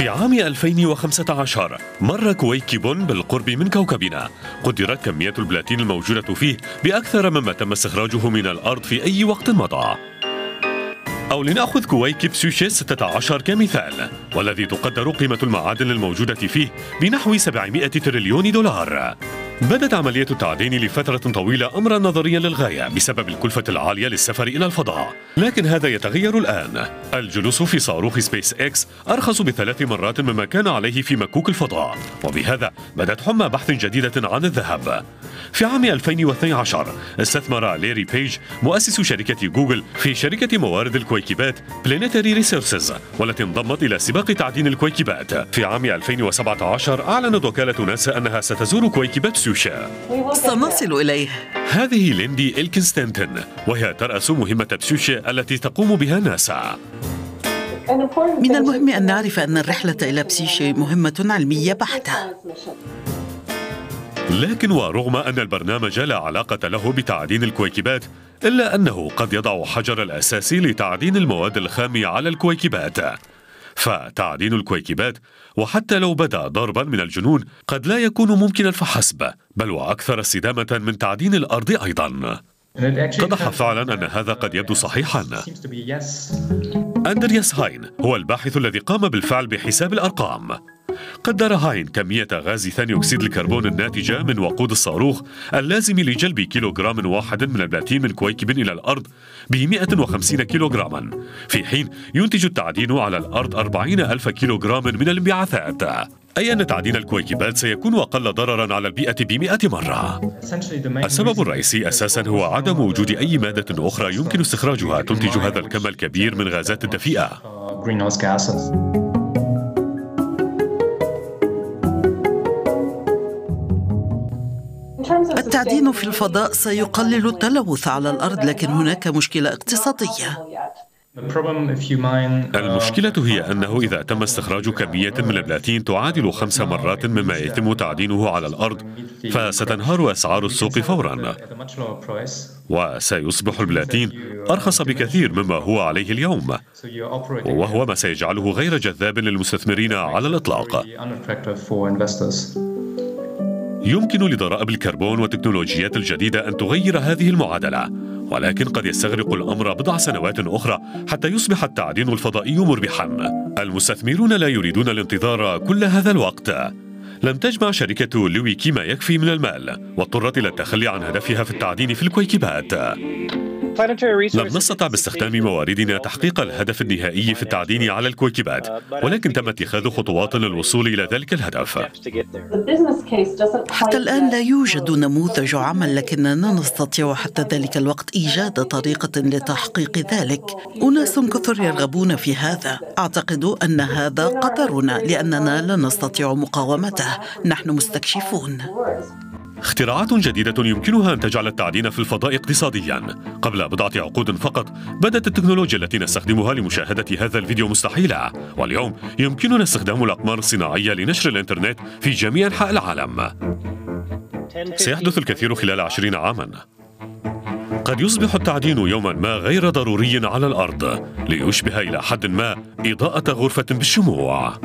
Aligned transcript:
في 0.00 0.08
عام 0.08 0.32
2015 0.32 1.78
مر 2.00 2.32
كويكب 2.32 3.06
بالقرب 3.06 3.50
من 3.50 3.68
كوكبنا. 3.68 4.28
قدرت 4.64 5.04
كمية 5.04 5.34
البلاتين 5.38 5.80
الموجودة 5.80 6.34
فيه 6.34 6.56
بأكثر 6.84 7.30
مما 7.30 7.52
تم 7.52 7.72
استخراجه 7.72 8.28
من 8.28 8.46
الأرض 8.46 8.82
في 8.82 9.04
أي 9.04 9.24
وقت 9.24 9.50
مضى. 9.50 9.96
أو 11.30 11.42
لنأخذ 11.42 11.84
كويكب 11.84 12.34
سوشي 12.34 12.70
16 12.70 13.42
كمثال 13.42 14.10
والذي 14.34 14.66
تقدر 14.66 15.10
قيمة 15.10 15.38
المعادن 15.42 15.90
الموجودة 15.90 16.34
فيه 16.34 16.68
بنحو 17.00 17.36
700 17.36 17.86
تريليون 17.86 18.52
دولار. 18.52 19.16
بدت 19.60 19.94
عملية 19.94 20.26
التعدين 20.30 20.74
لفترة 20.74 21.16
طويلة 21.16 21.78
أمرا 21.78 21.98
نظريا 21.98 22.38
للغاية 22.38 22.88
بسبب 22.88 23.28
الكلفة 23.28 23.64
العالية 23.68 24.08
للسفر 24.08 24.46
إلى 24.46 24.66
الفضاء. 24.66 25.14
لكن 25.36 25.66
هذا 25.66 25.88
يتغير 25.88 26.38
الآن. 26.38 26.86
الجلوس 27.14 27.62
في 27.62 27.78
صاروخ 27.78 28.18
سبيس 28.18 28.54
إكس 28.60 28.86
أرخص 29.08 29.42
بثلاث 29.42 29.82
مرات 29.82 30.20
مما 30.20 30.44
كان 30.44 30.68
عليه 30.68 31.02
في 31.02 31.16
مكوك 31.16 31.48
الفضاء. 31.48 31.98
وبهذا 32.24 32.70
بدأت 32.96 33.20
حمى 33.20 33.48
بحث 33.48 33.70
جديدة 33.70 34.28
عن 34.28 34.44
الذهب 34.44 35.04
في 35.52 35.64
عام 35.64 35.84
2012 35.84 36.94
استثمر 37.20 37.76
ليري 37.76 38.04
بيج 38.04 38.36
مؤسس 38.62 39.00
شركة 39.00 39.46
جوجل 39.46 39.84
في 39.94 40.14
شركة 40.14 40.58
موارد 40.58 40.96
الكويكبات 40.96 41.58
Planetary 41.84 42.32
Resources 42.32 42.94
والتي 43.18 43.42
انضمت 43.42 43.82
إلى 43.82 43.98
سباق 43.98 44.24
تعدين 44.24 44.66
الكويكبات. 44.66 45.54
في 45.54 45.64
عام 45.64 45.84
2017 45.84 47.08
أعلنت 47.08 47.44
وكالة 47.44 47.84
ناسا 47.84 48.16
أنها 48.18 48.40
ستزور 48.40 48.88
كويكبات 48.88 49.36
سوشا 49.50 49.90
سنصل 50.32 50.92
إليه. 50.92 51.28
هذه 51.70 52.12
ليندي 52.12 52.60
إلكنز 52.60 52.91
تانتون 52.91 53.30
وهي 53.68 53.94
ترأس 53.94 54.30
مهمة 54.30 54.78
بسوشا 54.80 55.30
التي 55.30 55.58
تقوم 55.58 55.96
بها 55.96 56.20
ناسا. 56.20 56.78
من 58.42 58.56
المهم 58.56 58.88
أن 58.88 59.06
نعرف 59.06 59.38
أن 59.38 59.58
الرحلة 59.58 59.96
إلى 60.02 60.22
بسيشي 60.22 60.72
مهمة 60.72 61.26
علمية 61.30 61.72
بحتة. 61.72 62.12
لكن 64.30 64.70
ورغم 64.70 65.16
أن 65.16 65.38
البرنامج 65.38 66.00
لا 66.00 66.18
علاقة 66.18 66.68
له 66.68 66.92
بتعدين 66.92 67.42
الكويكبات 67.42 68.04
إلا 68.44 68.74
أنه 68.74 69.08
قد 69.16 69.32
يضع 69.32 69.64
حجر 69.64 70.02
الأساس 70.02 70.52
لتعدين 70.52 71.16
المواد 71.16 71.56
الخام 71.56 72.06
على 72.06 72.28
الكويكبات. 72.28 72.98
فتعدين 73.80 74.52
الكويكبات 74.52 75.18
وحتى 75.56 75.98
لو 75.98 76.14
بدا 76.14 76.48
ضربا 76.48 76.82
من 76.82 77.00
الجنون 77.00 77.44
قد 77.68 77.86
لا 77.86 77.98
يكون 77.98 78.28
ممكنا 78.28 78.70
فحسب 78.70 79.32
بل 79.56 79.70
وأكثر 79.70 80.20
استدامة 80.20 80.80
من 80.86 80.98
تعدين 80.98 81.34
الأرض 81.34 81.82
أيضا. 81.82 82.40
اتضح 82.76 83.48
فعلا 83.48 83.94
أن 83.94 84.04
هذا 84.04 84.32
قد 84.32 84.54
يبدو 84.54 84.74
صحيحا. 84.74 85.24
أندرياس 87.06 87.54
هاين 87.54 87.90
هو 88.00 88.16
الباحث 88.16 88.56
الذي 88.56 88.78
قام 88.78 89.08
بالفعل 89.08 89.46
بحساب 89.46 89.92
الأرقام. 89.92 90.48
قدر 91.24 91.54
هاين 91.54 91.86
كمية 91.86 92.28
غاز 92.32 92.68
ثاني 92.68 92.96
أكسيد 92.96 93.22
الكربون 93.22 93.66
الناتجة 93.66 94.22
من 94.22 94.38
وقود 94.38 94.70
الصاروخ 94.70 95.22
اللازم 95.54 96.00
لجلب 96.00 96.40
كيلوغرام 96.40 97.06
واحد 97.06 97.44
من 97.44 97.60
البلاتين 97.60 98.02
من 98.02 98.10
كويكب 98.10 98.50
إلى 98.50 98.72
الأرض 98.72 99.06
ب 99.50 99.56
150 99.56 100.42
كيلوغراما. 100.42 101.10
في 101.48 101.64
حين 101.64 101.88
ينتج 102.14 102.44
التعدين 102.44 102.92
على 102.92 103.16
الأرض 103.16 103.54
40 103.54 104.00
ألف 104.00 104.28
كيلوغرام 104.28 104.84
من 104.84 105.08
الانبعاثات. 105.08 105.82
أي 106.38 106.52
أن 106.52 106.66
تعدين 106.66 106.96
الكويكبات 106.96 107.56
سيكون 107.56 107.94
أقل 107.94 108.32
ضررا 108.32 108.74
على 108.74 108.88
البيئة 108.88 109.24
بمئة 109.24 109.58
مرة. 109.68 110.20
السبب 111.06 111.40
الرئيسي 111.40 111.88
أساسا 111.88 112.28
هو 112.28 112.44
عدم 112.44 112.80
وجود 112.80 113.10
أي 113.10 113.38
مادة 113.38 113.86
أخرى 113.86 114.14
يمكن 114.14 114.40
استخراجها 114.40 115.02
تنتج 115.02 115.38
هذا 115.38 115.58
الكم 115.58 115.86
الكبير 115.86 116.34
من 116.34 116.48
غازات 116.48 116.84
الدفيئة 116.84 117.42
التعدين 125.60 125.92
في 125.92 126.04
الفضاء 126.04 126.52
سيقلل 126.52 127.26
التلوث 127.26 127.88
على 127.88 128.10
الأرض 128.10 128.44
لكن 128.44 128.68
هناك 128.68 129.08
مشكلة 129.08 129.48
اقتصادية. 129.48 130.38
المشكلة 132.54 133.12
هي 133.16 133.52
أنه 133.52 133.80
إذا 133.80 134.02
تم 134.02 134.22
استخراج 134.22 134.68
كمية 134.68 135.14
من 135.18 135.36
البلاتين 135.36 135.84
تعادل 135.84 136.32
خمس 136.32 136.60
مرات 136.60 137.06
مما 137.06 137.36
يتم 137.36 137.72
تعدينه 137.72 138.28
على 138.28 138.46
الأرض 138.46 138.82
فستنهار 139.32 140.10
أسعار 140.10 140.46
السوق 140.46 140.78
فورا. 140.78 141.36
وسيصبح 142.70 143.60
البلاتين 143.60 144.10
أرخص 144.50 144.82
بكثير 144.82 145.32
مما 145.32 145.54
هو 145.54 145.80
عليه 145.80 146.12
اليوم. 146.12 146.56
وهو 147.44 147.86
ما 147.86 147.94
سيجعله 147.94 148.50
غير 148.50 148.78
جذاب 148.78 149.18
للمستثمرين 149.18 149.92
على 149.92 150.28
الإطلاق. 150.28 150.84
يمكن 153.84 154.18
لضرائب 154.18 154.70
الكربون 154.70 155.18
والتكنولوجيات 155.18 155.96
الجديدة 155.96 156.48
أن 156.48 156.56
تغير 156.56 156.98
هذه 156.98 157.30
المعادلة 157.30 157.90
ولكن 158.30 158.64
قد 158.64 158.86
يستغرق 158.86 159.32
الأمر 159.32 159.72
بضع 159.72 159.96
سنوات 159.96 160.38
أخرى 160.38 160.78
حتى 161.08 161.28
يصبح 161.28 161.64
التعدين 161.64 162.08
الفضائي 162.08 162.58
مربحا 162.58 163.16
المستثمرون 163.58 164.32
لا 164.32 164.48
يريدون 164.48 164.88
الانتظار 164.88 165.58
كل 165.58 165.84
هذا 165.84 166.10
الوقت. 166.10 166.50
لم 167.22 167.36
تجمع 167.36 167.70
شركة 167.70 168.28
لويكي 168.28 168.72
ما 168.72 168.82
يكفي 168.82 169.18
من 169.18 169.28
المال 169.28 169.92
واضطرت 169.96 170.38
إلى 170.38 170.48
التخلي 170.48 170.88
عن 170.88 171.02
هدفها 171.02 171.44
في 171.44 171.50
التعدين 171.50 171.94
في 171.94 172.02
الكويكبات. 172.02 172.72
لم 174.34 174.46
نستطع 174.46 174.86
باستخدام 174.86 175.36
مواردنا 175.36 175.98
تحقيق 175.98 176.40
الهدف 176.40 176.80
النهائي 176.80 177.34
في 177.34 177.42
التعدين 177.42 177.90
على 177.90 178.08
الكويكبات 178.08 178.68
ولكن 179.02 179.32
تم 179.32 179.48
اتخاذ 179.48 179.90
خطوات 179.90 180.36
للوصول 180.36 180.86
إلى 180.86 181.08
ذلك 181.12 181.32
الهدف. 181.32 181.78
حتى 183.70 183.96
الآن 183.96 184.30
لا 184.30 184.40
يوجد 184.40 184.90
نموذج 184.90 185.54
عمل 185.54 185.96
لكننا 185.96 186.52
نستطيع 186.52 187.14
حتى 187.14 187.42
ذلك 187.42 187.76
الوقت 187.76 188.16
إيجاد 188.16 188.64
طريقة 188.64 189.20
لتحقيق 189.20 189.98
ذلك. 190.14 190.42
أناس 190.82 191.18
كثر 191.18 191.62
يرغبون 191.62 192.16
في 192.16 192.36
هذا. 192.36 192.78
أعتقد 192.98 193.44
أن 193.44 193.80
هذا 193.80 194.26
قدرنا 194.26 194.92
لأننا 194.98 195.62
لا 195.62 195.76
نستطيع 195.76 196.34
مقاومته. 196.34 197.18
نحن 197.44 197.70
مستكشفون. 197.70 198.58
اختراعات 199.60 200.14
جديدة 200.14 200.64
يمكنها 200.64 201.12
أن 201.12 201.20
تجعل 201.20 201.46
التعدين 201.46 201.90
في 201.90 201.98
الفضاء 201.98 202.34
اقتصاديا. 202.34 203.02
قبل 203.42 203.68
بضعة 203.68 203.92
عقود 203.96 204.36
فقط 204.36 204.72
بدت 205.02 205.26
التكنولوجيا 205.26 205.78
التي 205.78 205.98
نستخدمها 205.98 206.54
لمشاهدة 206.54 207.04
هذا 207.18 207.38
الفيديو 207.38 207.68
مستحيلة. 207.68 208.32
واليوم 208.56 208.96
يمكننا 209.18 209.62
استخدام 209.62 210.04
الأقمار 210.04 210.38
الصناعية 210.38 210.92
لنشر 210.92 211.30
الإنترنت 211.30 211.78
في 212.00 212.10
جميع 212.10 212.46
أنحاء 212.46 212.70
العالم. 212.70 213.30
سيحدث 214.76 215.18
الكثير 215.18 215.54
خلال 215.54 215.80
عشرين 215.80 216.14
عاما. 216.14 216.50
قد 217.84 218.00
يصبح 218.00 218.34
التعدين 218.34 218.78
يوما 218.78 219.12
ما 219.12 219.34
غير 219.34 219.70
ضروري 219.70 220.26
على 220.26 220.46
الأرض 220.46 221.06
ليشبه 221.28 221.80
إلى 221.80 222.02
حد 222.02 222.26
ما 222.26 222.56
إضاءة 222.86 223.32
غرفة 223.32 223.64
بالشموع. 223.70 224.58